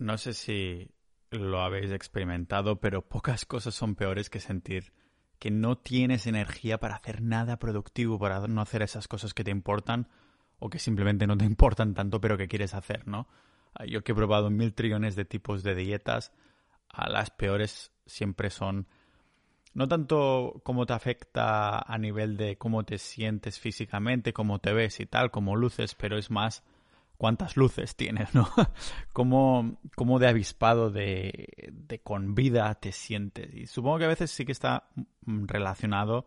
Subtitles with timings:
[0.00, 0.90] No sé si
[1.30, 4.94] lo habéis experimentado, pero pocas cosas son peores que sentir
[5.38, 9.50] que no tienes energía para hacer nada productivo, para no hacer esas cosas que te
[9.50, 10.08] importan
[10.58, 13.28] o que simplemente no te importan tanto pero que quieres hacer, ¿no?
[13.74, 16.32] Ah, yo que he probado mil trillones de tipos de dietas,
[16.88, 18.88] a las peores siempre son
[19.74, 24.98] no tanto cómo te afecta a nivel de cómo te sientes físicamente, cómo te ves
[24.98, 26.64] y tal, como luces, pero es más
[27.20, 28.48] cuántas luces tienes, ¿no?
[29.12, 33.54] cómo, cómo de avispado, de, de con vida te sientes.
[33.54, 34.88] Y supongo que a veces sí que está
[35.26, 36.24] mm, relacionado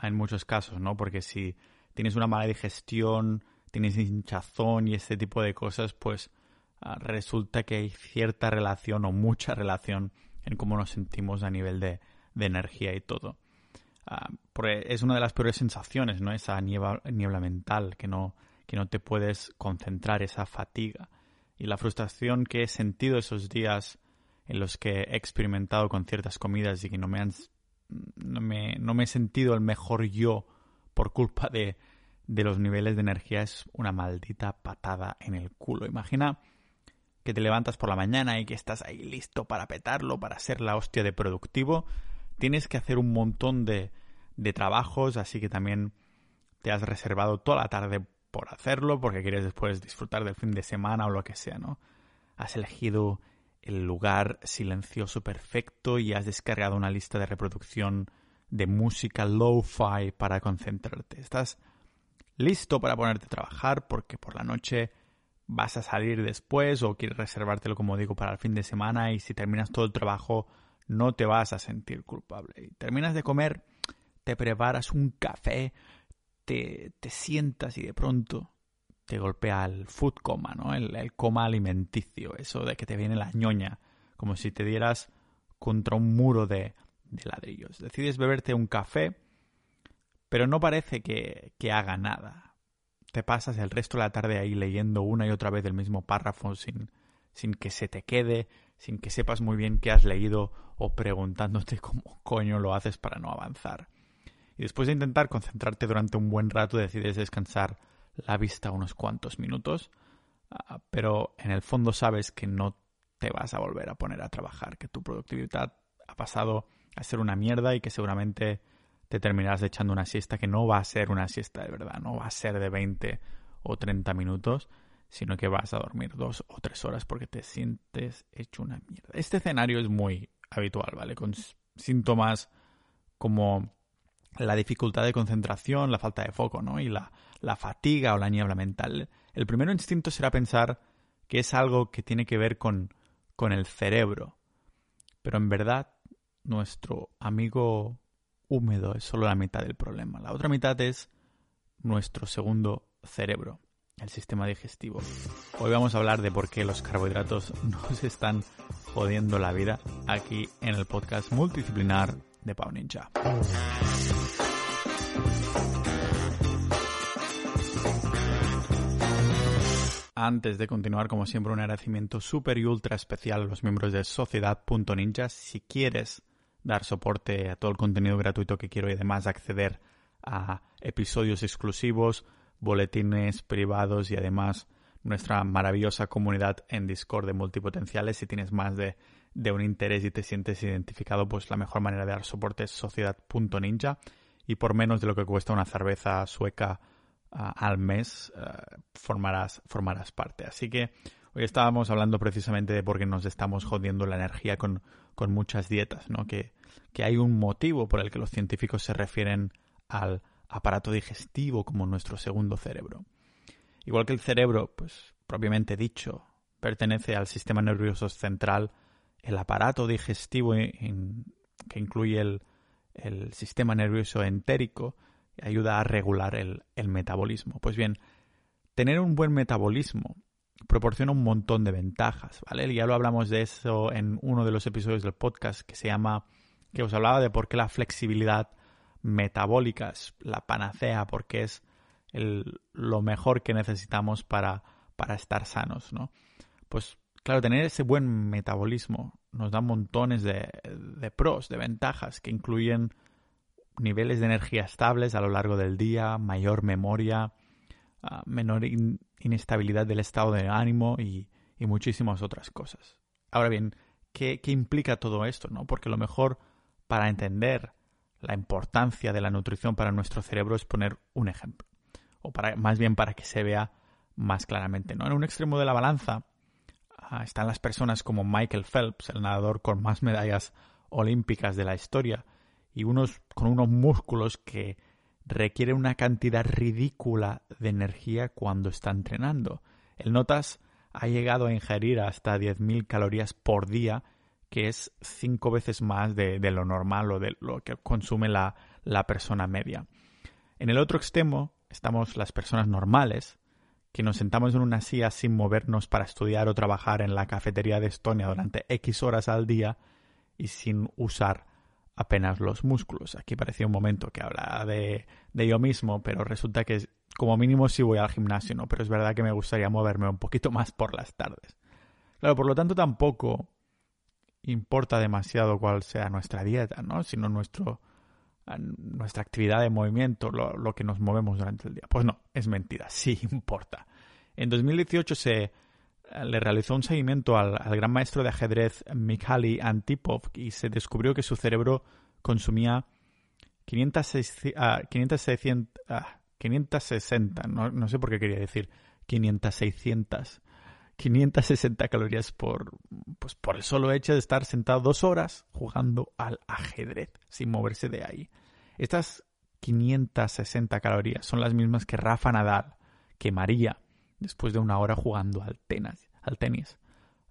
[0.00, 0.96] en muchos casos, ¿no?
[0.96, 1.56] Porque si
[1.92, 6.30] tienes una mala digestión, tienes hinchazón y este tipo de cosas, pues
[6.80, 10.10] ah, resulta que hay cierta relación o mucha relación
[10.46, 12.00] en cómo nos sentimos a nivel de,
[12.32, 13.36] de energía y todo.
[14.54, 16.32] Porque es una de las peores sensaciones, ¿no?
[16.32, 18.34] Esa niebla, niebla mental que no,
[18.66, 21.08] que no te puedes concentrar, esa fatiga
[21.56, 23.98] y la frustración que he sentido esos días
[24.46, 27.32] en los que he experimentado con ciertas comidas y que no me han
[28.16, 30.46] no me, no me he sentido el mejor yo
[30.94, 31.76] por culpa de,
[32.26, 35.86] de los niveles de energía es una maldita patada en el culo.
[35.86, 36.38] Imagina
[37.22, 40.60] que te levantas por la mañana y que estás ahí listo para petarlo, para ser
[40.60, 41.84] la hostia de productivo.
[42.38, 43.90] Tienes que hacer un montón de,
[44.36, 45.92] de trabajos, así que también
[46.62, 50.64] te has reservado toda la tarde por hacerlo, porque quieres después disfrutar del fin de
[50.64, 51.78] semana o lo que sea, ¿no?
[52.36, 53.20] Has elegido
[53.62, 58.10] el lugar silencioso perfecto y has descargado una lista de reproducción
[58.50, 61.20] de música lo-fi para concentrarte.
[61.20, 61.58] Estás
[62.36, 64.90] listo para ponerte a trabajar porque por la noche
[65.46, 69.20] vas a salir después o quieres reservártelo, como digo, para el fin de semana y
[69.20, 70.48] si terminas todo el trabajo
[70.88, 72.52] no te vas a sentir culpable.
[72.56, 73.64] Y terminas de comer,
[74.24, 75.72] te preparas un café
[76.44, 78.52] te, sientas y de pronto
[79.04, 80.74] te golpea el food coma, ¿no?
[80.74, 83.78] El, coma alimenticio, eso de que te viene la ñoña,
[84.16, 85.10] como si te dieras
[85.58, 87.78] contra un muro de, de ladrillos.
[87.78, 89.16] Decides beberte un café,
[90.28, 92.56] pero no parece que, que, haga nada.
[93.12, 96.02] Te pasas el resto de la tarde ahí leyendo una y otra vez el mismo
[96.02, 96.90] párrafo sin,
[97.32, 101.78] sin que se te quede, sin que sepas muy bien qué has leído o preguntándote
[101.80, 103.88] cómo coño lo haces para no avanzar
[104.56, 107.78] y después de intentar concentrarte durante un buen rato decides descansar
[108.16, 109.90] la vista unos cuantos minutos,
[110.50, 112.76] ah, pero en el fondo sabes que no
[113.18, 115.76] te vas a volver a poner a trabajar, que tu productividad
[116.06, 116.66] ha pasado
[116.96, 118.60] a ser una mierda y que seguramente
[119.08, 122.16] te terminarás echando una siesta que no va a ser una siesta de verdad, no
[122.16, 123.20] va a ser de 20
[123.62, 124.68] o 30 minutos,
[125.08, 129.10] sino que vas a dormir dos o tres horas porque te sientes hecho una mierda.
[129.12, 131.14] Este escenario es muy habitual, ¿vale?
[131.14, 131.32] Con
[131.76, 132.50] síntomas
[133.18, 133.72] como
[134.38, 136.80] la dificultad de concentración, la falta de foco, ¿no?
[136.80, 139.08] Y la, la fatiga o la niebla mental.
[139.32, 140.80] El primer instinto será pensar
[141.28, 142.92] que es algo que tiene que ver con,
[143.36, 144.36] con el cerebro.
[145.22, 145.88] Pero en verdad,
[146.42, 147.98] nuestro amigo
[148.48, 150.20] húmedo es solo la mitad del problema.
[150.20, 151.08] La otra mitad es
[151.82, 153.60] nuestro segundo cerebro,
[153.98, 155.00] el sistema digestivo.
[155.58, 158.44] Hoy vamos a hablar de por qué los carbohidratos nos están
[158.94, 163.10] jodiendo la vida aquí en el podcast multidisciplinar de Pau Ninja.
[170.14, 174.04] Antes de continuar, como siempre, un agradecimiento súper y ultra especial a los miembros de
[174.04, 175.28] Sociedad.ninja.
[175.28, 176.22] Si quieres
[176.62, 179.80] dar soporte a todo el contenido gratuito que quiero y además acceder
[180.22, 182.24] a episodios exclusivos,
[182.58, 184.66] boletines privados y además
[185.02, 188.96] nuestra maravillosa comunidad en Discord de multipotenciales, si tienes más de
[189.34, 192.70] de un interés y te sientes identificado, pues la mejor manera de dar soporte es
[192.70, 193.98] sociedad.ninja
[194.46, 196.80] y por menos de lo que cuesta una cerveza sueca
[197.30, 198.62] ah, al mes ah,
[198.94, 200.44] formarás, formarás parte.
[200.44, 200.92] Así que
[201.34, 204.82] hoy estábamos hablando precisamente de por qué nos estamos jodiendo la energía con,
[205.14, 206.26] con muchas dietas, ¿no?
[206.26, 206.52] Que,
[206.92, 209.52] que hay un motivo por el que los científicos se refieren
[209.88, 213.04] al aparato digestivo como nuestro segundo cerebro.
[213.84, 216.26] Igual que el cerebro, pues propiamente dicho,
[216.60, 218.72] pertenece al sistema nervioso central,
[219.22, 222.42] el aparato digestivo que incluye el,
[223.32, 224.96] sistema nervioso entérico
[225.42, 227.58] ayuda a regular el, metabolismo.
[227.60, 227.98] Pues bien,
[228.74, 230.16] tener un buen metabolismo
[230.68, 232.72] proporciona un montón de ventajas, ¿vale?
[232.72, 236.24] Ya lo hablamos de eso en uno de los episodios del podcast que se llama,
[236.72, 238.50] que os hablaba de por qué la flexibilidad
[239.02, 241.62] metabólica es la panacea, porque es
[242.12, 244.62] lo mejor que necesitamos para,
[244.96, 246.12] para estar sanos, ¿no?
[246.68, 250.46] Pues Claro, tener ese buen metabolismo nos da montones de,
[251.16, 252.92] pros, de ventajas, que incluyen
[253.78, 257.32] niveles de energía estables a lo largo del día, mayor memoria,
[258.02, 258.66] ah, menor
[259.18, 261.28] inestabilidad del estado de ánimo y,
[261.60, 262.98] muchísimas otras cosas.
[263.30, 263.74] Ahora bien,
[264.12, 265.48] ¿qué, implica todo esto?
[265.50, 265.64] ¿no?
[265.64, 266.38] Porque lo mejor
[266.86, 267.72] para entender
[268.20, 271.66] la importancia de la nutrición para nuestro cerebro es poner un ejemplo.
[272.20, 273.72] O para, más bien para que se vea
[274.14, 274.94] más claramente.
[274.94, 275.06] ¿no?
[275.06, 276.26] En un extremo de la balanza
[277.24, 280.52] están las personas como Michael Phelps, el nadador con más medallas
[280.88, 282.24] olímpicas de la historia,
[282.72, 284.76] y unos con unos músculos que
[285.26, 289.62] requieren una cantidad ridícula de energía cuando está entrenando.
[289.96, 290.60] El Notas
[290.92, 294.04] ha llegado a ingerir hasta 10.000 calorías por día,
[294.50, 298.54] que es cinco veces más de, lo normal o de lo que consume la,
[298.84, 299.86] la persona media.
[300.58, 303.38] En el otro extremo estamos las personas normales,
[303.94, 307.78] que nos sentamos en una silla sin movernos para estudiar o trabajar en la cafetería
[307.78, 309.78] de Estonia durante X horas al día
[310.36, 311.46] y sin usar
[311.94, 313.14] apenas los músculos.
[313.14, 317.68] Aquí parecía un momento que hablaba de, de yo mismo, pero resulta que como mínimo
[317.68, 318.66] sí voy al gimnasio, ¿no?
[318.66, 321.56] Pero es verdad que me gustaría moverme un poquito más por las tardes.
[322.18, 323.48] Claro, por lo tanto tampoco
[324.42, 327.04] importa demasiado cuál sea nuestra dieta, ¿no?
[327.04, 327.80] Sino nuestro,
[328.56, 331.84] nuestra actividad de movimiento, lo, que nos movemos durante el día.
[331.88, 333.86] Pues no, es mentira, sí importa.
[334.36, 335.50] En 2018 se eh,
[336.24, 341.22] le realizó un seguimiento al, gran maestro de ajedrez Mikhail Antipov y se descubrió que
[341.22, 341.84] su cerebro
[342.22, 342.84] consumía
[343.64, 344.12] 500,
[346.38, 348.68] 560, no, no, sé por qué quería decir
[349.06, 350.42] 500, 600,
[350.96, 352.78] 560 calorías por,
[353.18, 357.88] pues por el solo hecho de estar sentado dos horas jugando al ajedrez sin moverse
[357.88, 358.30] de ahí.
[358.78, 359.24] Estas
[359.60, 362.76] 560 calorías son las mismas que Rafa Nadal
[363.18, 363.78] quemaría
[364.18, 366.10] después de una hora jugando al tenis.
[366.22, 366.78] Al tenis.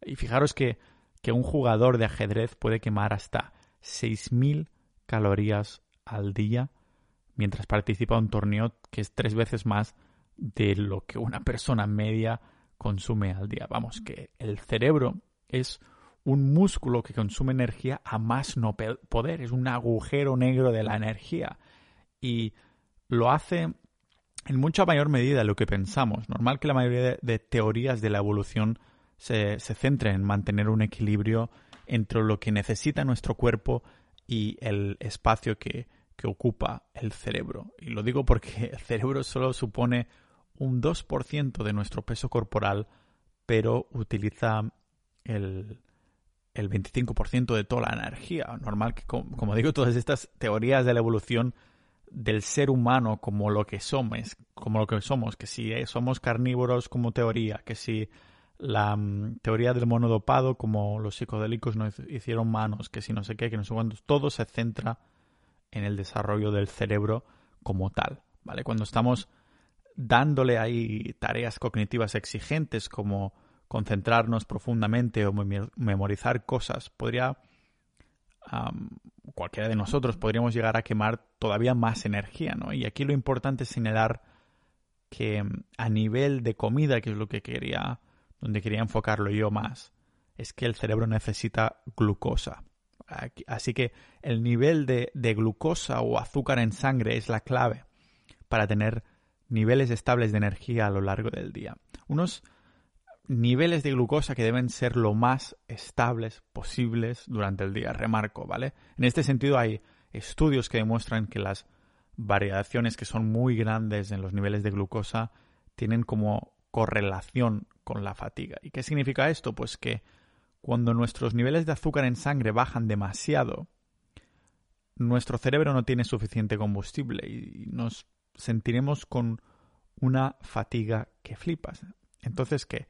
[0.06, 0.78] Y fijaros que,
[1.22, 4.68] que un jugador de ajedrez puede quemar hasta 6.000
[5.06, 6.70] calorías al día
[7.36, 9.96] mientras participa en un torneo que es tres veces más
[10.38, 12.42] de lo que una persona media
[12.84, 13.66] consume al día.
[13.68, 15.16] Vamos, que el cerebro
[15.48, 15.80] es
[16.24, 20.96] un músculo que consume energía a más no poder, es un agujero negro de la
[20.96, 21.58] energía
[22.22, 22.54] y
[23.08, 23.74] lo hace
[24.46, 26.30] en mucha mayor medida de lo que pensamos.
[26.30, 28.80] Normal que la mayoría de, teorías de la evolución
[29.18, 31.50] se, se centren en mantener un equilibrio
[31.86, 33.84] entre lo que necesita nuestro cuerpo
[34.28, 37.74] y el espacio que, que ocupa el cerebro.
[37.80, 40.08] Y lo digo porque el cerebro solo supone
[40.58, 42.88] un 2% de nuestro peso corporal,
[43.46, 44.64] pero utiliza
[45.24, 45.80] el,
[46.54, 48.58] el 25% de toda la energía.
[48.62, 51.54] Normal que, como, digo, todas estas teorías de la evolución
[52.10, 56.90] del ser humano como lo que somos, como lo que somos, que si somos carnívoros
[56.90, 58.10] como teoría, que si
[58.60, 63.36] la mm, teoría del monodopado como los psicodélicos nos hicieron manos, que si no sé
[63.36, 65.00] qué, que no sé cuántos, todo se centra
[65.72, 67.26] en el desarrollo del cerebro
[67.64, 68.64] como tal, ¿vale?
[68.64, 69.28] Cuando estamos
[69.96, 73.34] dándole ahí tareas cognitivas exigentes como
[73.68, 77.38] concentrarnos profundamente o memorizar cosas, podría
[79.36, 82.74] cualquiera de nosotros podríamos llegar a quemar todavía más energía, ¿no?
[82.74, 84.22] Y aquí lo importante es señalar
[85.10, 85.44] que
[85.78, 88.00] a nivel de comida, que es lo que quería,
[88.42, 89.94] donde quería enfocarlo yo más,
[90.38, 92.64] es que el cerebro necesita glucosa.
[93.48, 93.92] Así que
[94.22, 97.86] el nivel de, de glucosa o azúcar en sangre es la clave
[98.50, 99.04] para tener
[99.54, 101.78] niveles estables de energía a lo largo del día.
[102.08, 102.44] Unos
[103.28, 108.74] niveles de glucosa que deben ser lo más estables posibles durante el día, remarco, ¿vale?
[108.98, 111.66] En este sentido hay estudios que demuestran que las
[112.16, 115.32] variaciones que son muy grandes en los niveles de glucosa
[115.76, 118.58] tienen como correlación con la fatiga.
[118.62, 119.54] ¿Y qué significa esto?
[119.54, 120.02] Pues que
[120.62, 123.68] cuando nuestros niveles de azúcar en sangre bajan demasiado,
[124.96, 129.42] nuestro cerebro no tiene suficiente combustible y nos sentiremos con
[130.00, 131.86] una fatiga que flipas.
[132.22, 132.88] Entonces, ¿qué?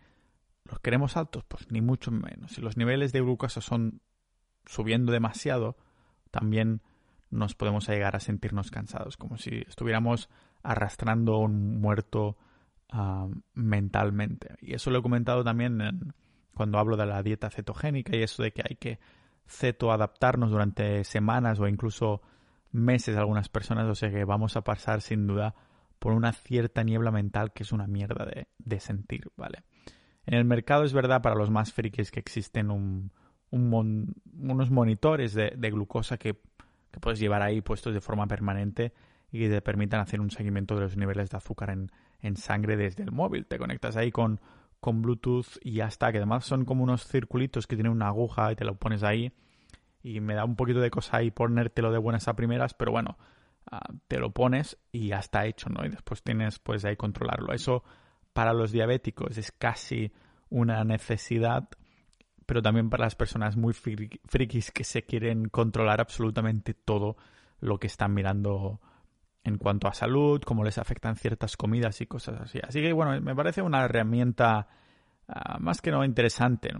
[0.66, 1.44] ¿Los queremos altos?
[1.44, 2.54] Pues ni mucho menos.
[2.54, 4.02] Si los niveles de glucosa son
[4.66, 5.78] subiendo demasiado,
[6.32, 6.82] también
[7.30, 10.30] nos podemos llegar a sentirnos cansados, como si estuviéramos
[10.62, 12.38] arrastrando un muerto
[12.90, 14.56] ah, mentalmente.
[14.62, 16.14] Y eso lo he comentado también
[16.54, 19.00] cuando hablo de la dieta cetogénica y eso de que hay que
[19.48, 22.22] cetoadaptarnos durante semanas o incluso
[22.72, 25.56] meses algunas personas, o sea que vamos a pasar sin duda
[26.04, 29.64] por una cierta niebla mental que es una mierda de, sentir, ¿vale?
[30.26, 33.14] En el mercado es verdad para los más frikis que existen un,
[33.52, 36.38] unos monitores de, glucosa que,
[37.00, 38.92] puedes llevar ahí puestos de forma permanente
[39.32, 42.76] y que te permitan hacer un seguimiento de los niveles de azúcar en, en sangre
[42.76, 43.46] desde el móvil.
[43.46, 44.42] Te conectas ahí con,
[44.82, 48.52] con Bluetooth y ya está, que además son como unos circulitos que tienen una aguja
[48.52, 49.32] y te lo pones ahí
[50.02, 53.18] y me da un poquito de cosa ahí ponértelo de buenas a primeras, pero bueno,
[53.72, 55.86] ah, te lo pones y ya está hecho, ¿no?
[55.86, 57.53] Y después tienes pues ahí controlarlo.
[57.53, 57.84] Eso
[58.34, 60.12] para los diabéticos es casi
[60.50, 61.70] una necesidad,
[62.46, 67.17] pero también para las personas muy frikis que se quieren controlar absolutamente todo
[67.60, 68.82] lo que están mirando
[69.43, 72.60] en cuanto a salud, cómo les afectan ciertas comidas y cosas así.
[72.65, 74.67] Así que bueno, me parece una herramienta
[75.27, 76.72] ah, más que no interesante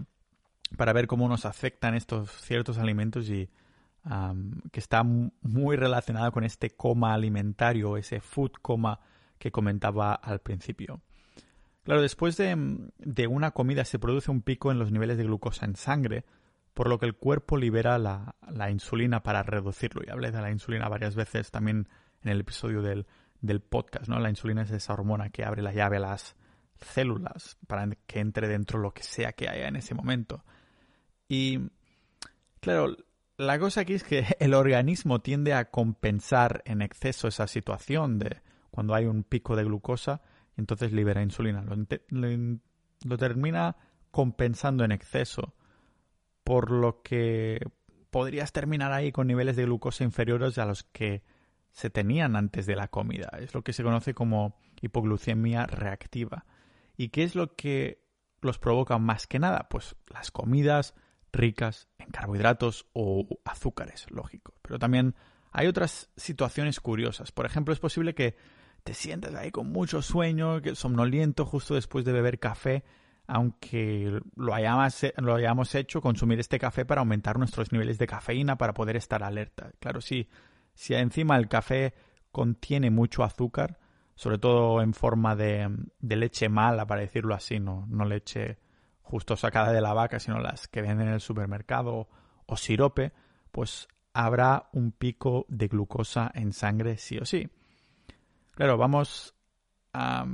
[0.76, 3.48] para ver cómo nos afectan estos ciertos alimentos y
[4.70, 9.00] que está muy relacionada con este coma alimentario, ese food coma
[9.38, 11.00] que comentaba al principio.
[11.84, 12.56] Claro, después de,
[12.98, 16.24] de, una comida se produce un pico en los niveles de glucosa en sangre,
[16.72, 20.02] por lo que el cuerpo libera la, la insulina para reducirlo.
[20.04, 21.88] Y hablé de la insulina varias veces también
[22.22, 23.06] en el episodio del,
[23.40, 24.18] del podcast, ¿no?
[24.18, 26.36] La insulina es esa hormona que abre la llave a las
[26.80, 30.44] células para que entre dentro lo que sea que haya en ese momento.
[31.28, 31.70] Y
[32.60, 32.96] claro,
[33.36, 38.42] la cosa aquí es que el organismo tiende a compensar en exceso esa situación de
[38.70, 40.22] cuando hay un pico de glucosa,
[40.56, 41.64] entonces libera insulina.
[41.64, 43.76] Lo, termina
[44.10, 45.54] compensando en exceso,
[46.42, 47.60] por lo que
[48.10, 51.22] podrías terminar ahí con niveles de glucosa inferiores a los que
[51.70, 53.30] se tenían antes de la comida.
[53.40, 56.44] Es lo que se conoce como hipoglucemia reactiva.
[56.96, 58.04] ¿Y qué es lo que
[58.40, 59.68] los provoca más que nada?
[59.68, 60.94] Pues las comidas
[61.34, 64.54] ricas en carbohidratos o azúcares, lógico.
[64.62, 65.14] Pero también
[65.52, 67.32] hay otras situaciones curiosas.
[67.32, 68.36] Por ejemplo, es posible que
[68.82, 72.84] te sientas ahí con mucho sueño, somnoliento justo después de beber café,
[73.26, 78.56] aunque lo hayamos, lo hayamos hecho, consumir este café para aumentar nuestros niveles de cafeína
[78.56, 79.72] para poder estar alerta.
[79.80, 80.28] Claro, sí,
[80.74, 81.94] si encima el café
[82.30, 83.78] contiene mucho azúcar,
[84.14, 85.68] sobre todo en forma de,
[86.00, 88.58] de leche mala, para decirlo así, no, no leche
[89.14, 92.08] justo sacada de la vaca, sino las que venden en el supermercado
[92.46, 93.12] o sirope,
[93.52, 97.48] pues habrá un pico de glucosa en sangre sí o sí.
[98.56, 99.36] Claro, vamos
[99.92, 100.26] a,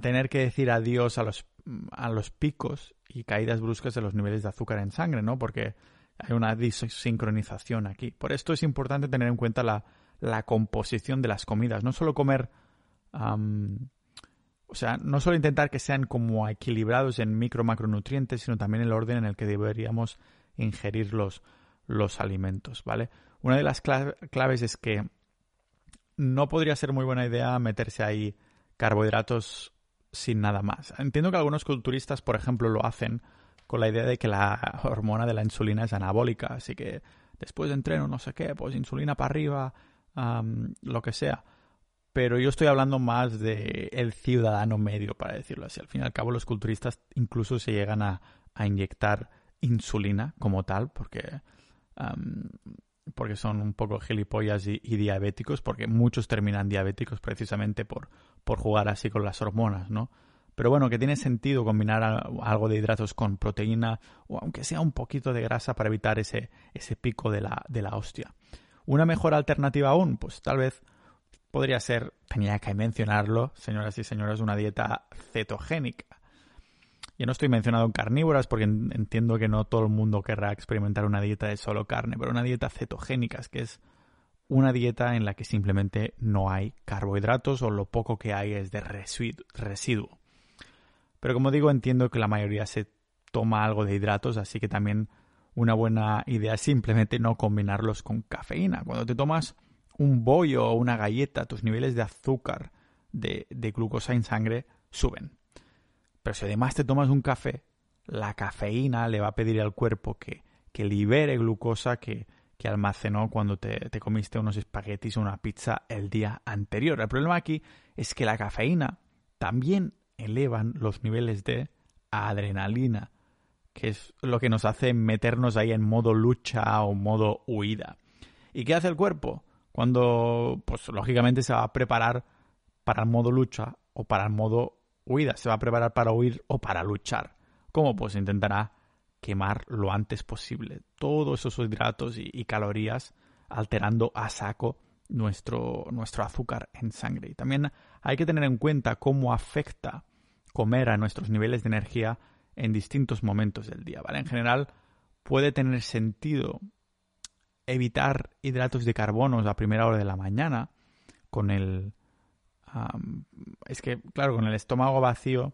[0.00, 1.44] tener que decir adiós a los,
[1.90, 5.38] a los picos y caídas bruscas de los niveles de azúcar en sangre, ¿no?
[5.38, 5.74] Porque
[6.16, 8.10] hay una desincronización aquí.
[8.10, 9.84] Por esto es importante tener en cuenta la,
[10.18, 11.84] la composición de las comidas.
[11.84, 12.48] No solo comer
[14.68, 18.92] o sea, no solo intentar que sean como equilibrados en micro macronutrientes, sino también el
[18.92, 20.18] orden en el que deberíamos
[20.56, 21.42] ingerir los,
[21.86, 23.08] los alimentos, ¿vale?
[23.40, 25.08] Una de las claves es que
[26.16, 28.36] no podría ser muy buena idea meterse ahí
[28.76, 29.72] carbohidratos
[30.12, 30.92] sin nada más.
[30.98, 33.22] Entiendo que algunos culturistas, por ejemplo, lo hacen
[33.66, 37.02] con la idea de que la hormona de la insulina es anabólica, así que
[37.38, 39.74] después de entreno, no sé qué, pues insulina para arriba,
[40.82, 41.44] lo que sea
[42.18, 45.78] pero yo estoy hablando más de el ciudadano medio, para decirlo así.
[45.78, 48.20] Al fin y al cabo, los culturistas incluso se llegan a,
[48.58, 51.42] inyectar insulina como tal, porque,
[53.14, 58.08] porque son un poco gilipollas y, diabéticos, porque muchos terminan diabéticos precisamente por,
[58.42, 60.10] por jugar así con las hormonas, ¿no?
[60.56, 62.02] Pero bueno, que tiene sentido combinar
[62.42, 66.50] algo de hidratos con proteína o aunque sea un poquito de grasa para evitar ese,
[66.74, 68.34] ese pico de la, de la hostia.
[68.86, 70.82] Una mejor alternativa aún, pues tal vez
[71.50, 76.06] podría ser, tenía que mencionarlo, señoras y señores, una dieta cetogénica.
[77.18, 81.20] Yo no estoy mencionando carnívoras porque entiendo que no todo el mundo querrá experimentar una
[81.20, 83.80] dieta de solo carne, pero una dieta cetogénica, que es
[84.46, 88.70] una dieta en la que simplemente no hay carbohidratos o lo poco que hay es
[88.70, 90.18] de residuo.
[91.20, 92.86] Pero como digo, entiendo que la mayoría se
[93.32, 95.08] toma algo de hidratos, así que también
[95.54, 98.82] una buena idea es simplemente no combinarlos con cafeína.
[98.84, 99.56] Cuando te tomas
[99.98, 102.72] un bollo o una galleta, tus niveles de azúcar,
[103.12, 105.32] de, glucosa en sangre suben.
[106.22, 107.64] Pero si además te tomas un café,
[108.06, 112.26] la cafeína le va a pedir al cuerpo que, que libere glucosa que,
[112.56, 117.00] que almacenó cuando te, te, comiste unos espaguetis o una pizza el día anterior.
[117.00, 117.62] El problema aquí
[117.96, 118.98] es que la cafeína
[119.38, 121.70] también elevan los niveles de
[122.10, 123.10] adrenalina,
[123.72, 127.98] que es lo que nos hace meternos ahí en modo lucha o modo huida.
[128.52, 129.44] ¿Y qué hace el cuerpo?
[129.72, 132.24] Cuando, pues lógicamente se va a preparar
[132.84, 136.42] para el modo lucha o para el modo huida, se va a preparar para huir
[136.46, 137.36] o para luchar.
[137.72, 137.94] ¿Cómo?
[137.96, 138.72] Pues intentará
[139.20, 143.14] quemar lo antes posible todos esos hidratos y, calorías,
[143.48, 147.30] alterando a saco nuestro, nuestro azúcar en sangre.
[147.30, 147.72] Y también
[148.02, 150.04] hay que tener en cuenta cómo afecta
[150.52, 152.18] comer a nuestros niveles de energía
[152.56, 154.18] en distintos momentos del día, ¿vale?
[154.18, 154.68] En general
[155.22, 156.60] puede tener sentido
[157.68, 160.70] evitar hidratos de carbono a primera hora de la mañana
[161.30, 161.92] con el...
[163.66, 165.52] es que, claro, con el estómago vacío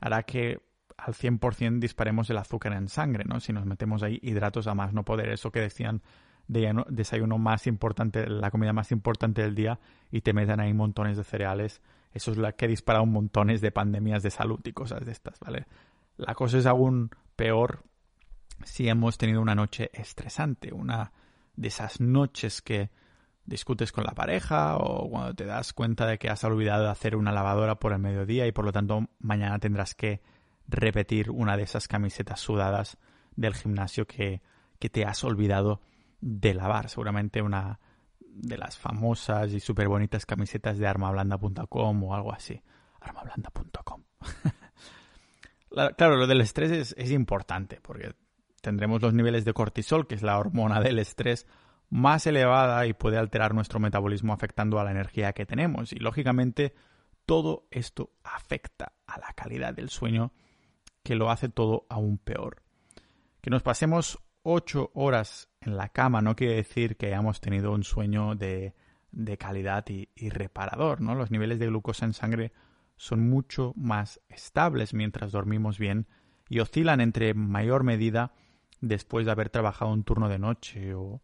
[0.00, 0.60] hará que
[0.96, 3.40] al 100% disparemos el azúcar en sangre, ¿no?
[3.40, 6.02] Si nos metemos ahí hidratos a más no poder, eso que decían
[6.46, 9.78] de desayuno más importante, la comida más importante del día
[10.10, 13.70] y te metan ahí montones de cereales, eso es lo que dispara un montones de
[13.70, 15.66] pandemias de salud y cosas de estas, ¿vale?
[16.16, 17.84] La cosa es aún peor
[18.64, 21.12] si hemos tenido una noche estresante, una
[21.58, 22.90] de esas noches que
[23.44, 27.32] discutes con la pareja o cuando te das cuenta de que has olvidado hacer una
[27.32, 30.20] lavadora por el mediodía y por lo tanto mañana tendrás que
[30.68, 32.98] repetir una de esas camisetas sudadas
[33.34, 34.42] del gimnasio que,
[34.78, 35.80] que te has olvidado
[36.20, 36.90] de lavar.
[36.90, 37.80] Seguramente una
[38.20, 42.62] de las famosas y súper bonitas camisetas de armablanda.com o algo así.
[43.00, 44.04] armablanda.com.
[45.96, 48.14] claro, lo del estrés es, es importante porque
[48.60, 51.46] tendremos los niveles de cortisol, que es la hormona del estrés,
[51.90, 55.92] más elevada y puede alterar nuestro metabolismo afectando a la energía que tenemos.
[55.92, 56.74] Y lógicamente
[57.26, 60.32] todo esto afecta a la calidad del sueño
[61.02, 62.62] que lo hace todo aún peor.
[63.40, 67.84] Que nos pasemos ocho horas en la cama no quiere decir que hayamos tenido un
[67.84, 68.74] sueño de,
[69.10, 71.14] de calidad y, reparador, ¿no?
[71.14, 72.52] Los niveles de glucosa en sangre
[72.96, 76.06] son mucho más estables mientras dormimos bien
[76.48, 78.32] y oscilan entre mayor medida
[78.80, 81.20] después de haber trabajado un turno de noche o,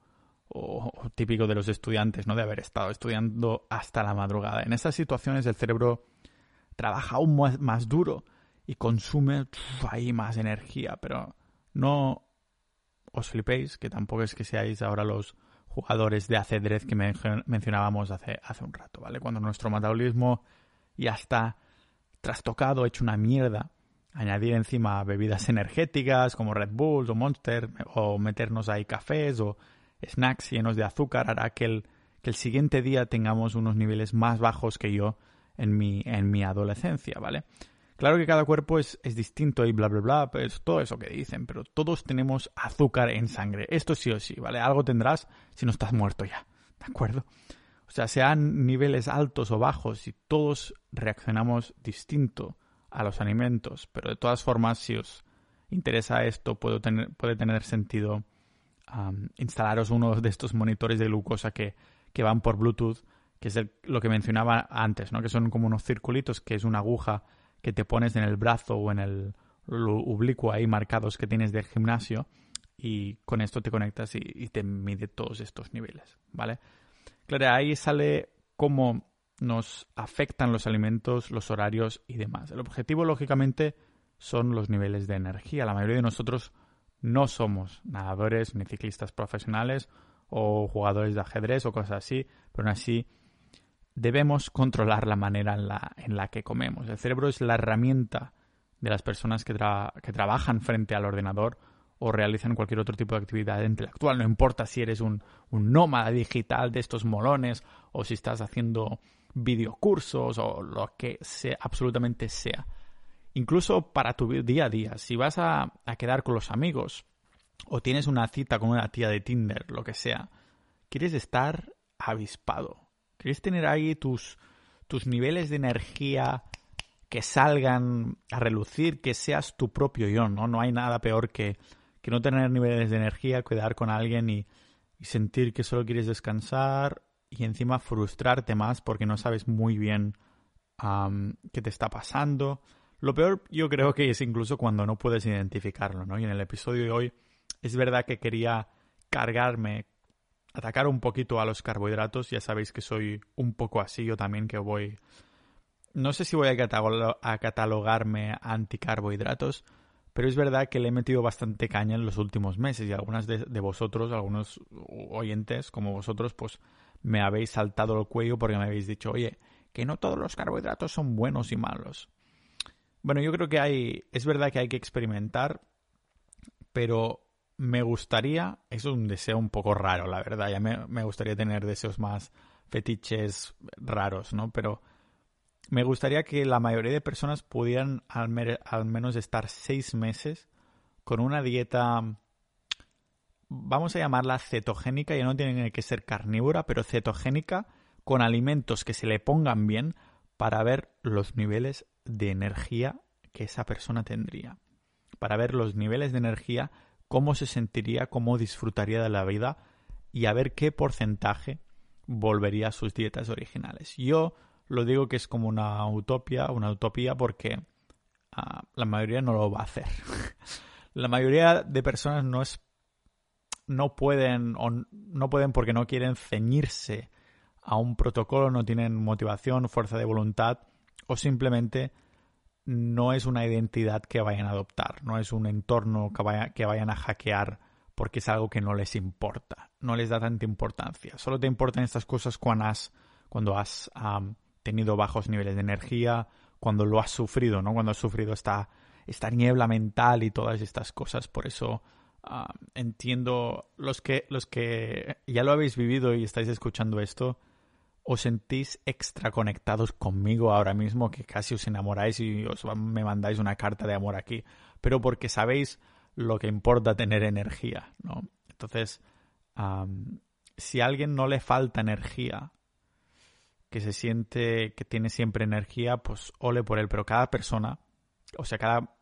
[0.49, 2.35] o, típico de los estudiantes, ¿no?
[2.35, 4.63] De haber estado estudiando hasta la madrugada.
[4.63, 6.07] En esas situaciones el cerebro
[6.77, 8.25] trabaja aún más, duro
[8.67, 9.47] y consume
[9.91, 11.35] ahí más energía, pero
[11.73, 12.27] no
[13.13, 15.37] os flipéis, que tampoco es que seáis ahora los
[15.69, 19.21] jugadores de ajedrez que mencionábamos hace, hace un rato, ¿vale?
[19.21, 20.45] Cuando nuestro metabolismo
[20.97, 21.57] ya está
[22.21, 23.71] trastocado, hecho una mierda,
[24.15, 29.59] añadir encima bebidas energéticas como Red Bull o Monster, o meternos ahí cafés o
[30.07, 31.87] snacks llenos de azúcar hará que el,
[32.23, 35.19] que el siguiente día tengamos unos niveles más bajos que yo
[35.57, 37.45] en mi, en mi adolescencia, ¿vale?
[37.97, 41.11] Claro que cada cuerpo es, es distinto y bla, bla, bla, pues todo eso que
[41.11, 43.67] dicen, pero todos tenemos azúcar en sangre.
[43.71, 44.59] Esto sí o sí, ¿vale?
[44.59, 46.45] Algo tendrás si no estás muerto ya,
[46.81, 47.25] ¿de acuerdo?
[47.87, 52.57] O sea, sean niveles altos o bajos, y todos reaccionamos distinto
[52.95, 55.25] a los alimentos, pero de todas formas, si os
[55.69, 58.23] interesa esto, puede tener, puede tener sentido
[59.37, 61.75] instalaros uno de estos monitores de glucosa que,
[62.13, 62.99] que van por Bluetooth,
[63.41, 65.21] que es lo que mencionaba antes, ¿no?
[65.21, 67.25] que son como unos circulitos, que es una aguja
[67.61, 69.35] que te pones en el brazo o en el
[69.67, 72.29] oblicuo ahí marcados que tienes del gimnasio
[72.77, 76.61] y con esto te conectas y, te mide todos estos niveles, ¿vale?
[77.27, 82.51] Claro, ahí sale cómo nos afectan los alimentos, los horarios y demás.
[82.51, 83.75] El objetivo, lógicamente,
[84.19, 85.65] son los niveles de energía.
[85.65, 86.53] La mayoría de nosotros
[87.01, 89.89] no somos nadadores ni ciclistas profesionales
[90.29, 93.07] o jugadores de ajedrez o cosas así, pero aún así
[93.95, 96.89] debemos controlar la manera en la, en la que comemos.
[96.89, 98.33] El cerebro es la herramienta
[98.81, 99.55] de las personas que,
[100.03, 101.59] que trabajan frente al ordenador
[101.99, 104.19] o realizan cualquier otro tipo de actividad intelectual.
[104.19, 108.99] No importa si eres un, un nómada digital de estos molones o si estás haciendo
[109.35, 112.67] videocursos o lo que sea, absolutamente sea
[113.35, 114.97] incluso para tu día a día.
[114.97, 117.05] Si vas a, quedar con los amigos
[117.67, 120.31] o tienes una cita con una tía de Tinder, lo que sea,
[120.89, 122.89] quieres estar avispado.
[123.19, 124.39] Quieres tener ahí tus,
[124.87, 126.45] tus niveles de energía
[127.09, 130.49] que salgan a relucir, que seas tu propio yo, ¿no?
[130.49, 131.59] No hay nada peor que,
[132.01, 134.47] que no tener niveles de energía, quedar con alguien y,
[135.01, 137.03] sentir que solo quieres descansar
[137.39, 140.17] y encima frustrarte más porque no sabes muy bien
[141.53, 142.61] qué te está pasando
[143.05, 146.19] lo peor yo creo que es incluso cuando no puedes identificarlo, ¿no?
[146.19, 147.13] Y en el episodio de hoy
[147.61, 148.69] es verdad que quería
[149.11, 149.85] cargarme,
[150.55, 152.31] atacar un poquito a los carbohidratos.
[152.31, 154.99] Ya sabéis que soy un poco así, yo también que voy...
[155.93, 156.57] No sé si voy a,
[157.39, 159.67] catalogarme anticarbohidratos,
[160.15, 163.27] pero es verdad que le he metido bastante caña en los últimos meses y algunas
[163.27, 164.61] de, de, vosotros, algunos
[165.11, 166.59] oyentes como vosotros, pues
[167.05, 169.39] me habéis saltado el cuello porque me habéis dicho, oye,
[169.73, 172.09] que no todos los carbohidratos son buenos y malos.
[173.03, 175.61] Bueno, yo creo que hay, es verdad que hay que experimentar,
[176.73, 177.21] pero
[177.59, 181.67] me gustaría, eso es un deseo un poco raro, la verdad, ya me, gustaría tener
[181.67, 182.33] deseos más
[182.71, 184.51] fetiches raros, ¿no?
[184.51, 184.81] Pero
[185.69, 190.49] me gustaría que la mayoría de personas pudieran al, al menos estar seis meses
[191.05, 192.17] con una dieta,
[193.63, 197.67] vamos a llamarla cetogénica, ya no tiene que ser carnívora, pero cetogénica,
[198.05, 199.95] con alimentos que se le pongan bien
[200.37, 203.01] para ver los niveles de energía
[203.33, 204.59] que esa persona tendría.
[205.19, 206.71] Para ver los niveles de energía,
[207.09, 209.59] cómo se sentiría, cómo disfrutaría de la vida
[210.13, 211.61] y a ver qué porcentaje
[212.07, 213.97] volvería a sus dietas originales.
[213.97, 214.35] Yo
[214.69, 217.61] lo digo que es como una utopía, una utopía porque
[218.33, 219.87] ah, la mayoría no lo va a hacer.
[220.95, 222.59] la mayoría de personas no es
[223.67, 227.11] no pueden o no pueden porque no quieren ceñirse
[227.63, 230.61] a un protocolo, no tienen motivación, fuerza de voluntad
[231.07, 231.93] o simplemente
[232.67, 236.91] no es una identidad que vayan a adoptar, no es un entorno que, que vayan
[236.91, 237.59] a hackear
[237.95, 241.17] porque es algo que no les importa, no les da tanta importancia.
[241.17, 242.93] Solo te importan estas cosas cuando has,
[243.29, 243.91] cuando has
[244.63, 246.27] tenido bajos niveles de energía,
[246.59, 247.73] cuando lo has sufrido, ¿no?
[247.73, 248.69] Cuando has sufrido esta,
[249.07, 251.29] esta niebla mental y todas estas cosas.
[251.29, 251.83] Por eso
[252.75, 257.39] entiendo los que, los que ya lo habéis vivido y estáis escuchando esto,
[258.03, 263.39] os sentís extra conectados conmigo ahora mismo, que casi os enamoráis y os me mandáis
[263.39, 264.45] una carta de amor aquí,
[264.81, 265.81] pero porque sabéis
[266.15, 268.29] lo que importa tener energía, ¿no?
[268.51, 269.01] Entonces,
[270.57, 272.53] si a alguien no le falta energía,
[273.71, 277.81] que se siente que tiene siempre energía, pues ole por él, pero cada persona,
[278.37, 278.95] o sea, cada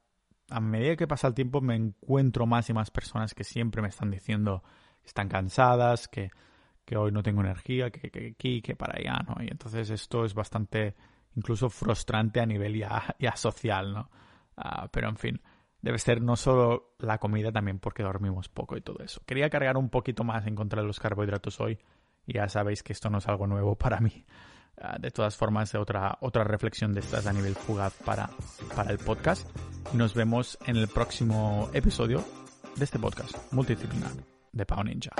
[0.53, 3.89] a medida que pasa el tiempo me encuentro más y más personas que siempre me
[3.89, 4.63] están diciendo
[5.01, 6.31] que están cansadas, que
[6.85, 9.43] que hoy no tengo energía, que, aquí, que, para allá, ¿no?
[9.43, 10.95] Y entonces esto es bastante
[11.35, 14.11] incluso frustrante a nivel ya, ya social, ¿no?
[14.57, 15.41] Ah, pero en fin,
[15.81, 19.23] debe ser no solo la comida, también porque dormimos poco y todo eso.
[19.27, 21.79] Quería cargar un poquito más en contra de los carbohidratos hoy.
[22.27, 24.25] Y ya sabéis que esto no es algo nuevo para mí.
[24.85, 28.29] Ah, de todas formas, otra, otra reflexión de estas a nivel fugaz para,
[28.75, 29.47] para el podcast.
[29.93, 32.25] Nos vemos en el próximo episodio
[32.75, 34.11] de este podcast multidisciplinar
[34.51, 35.13] de Pau Ninja.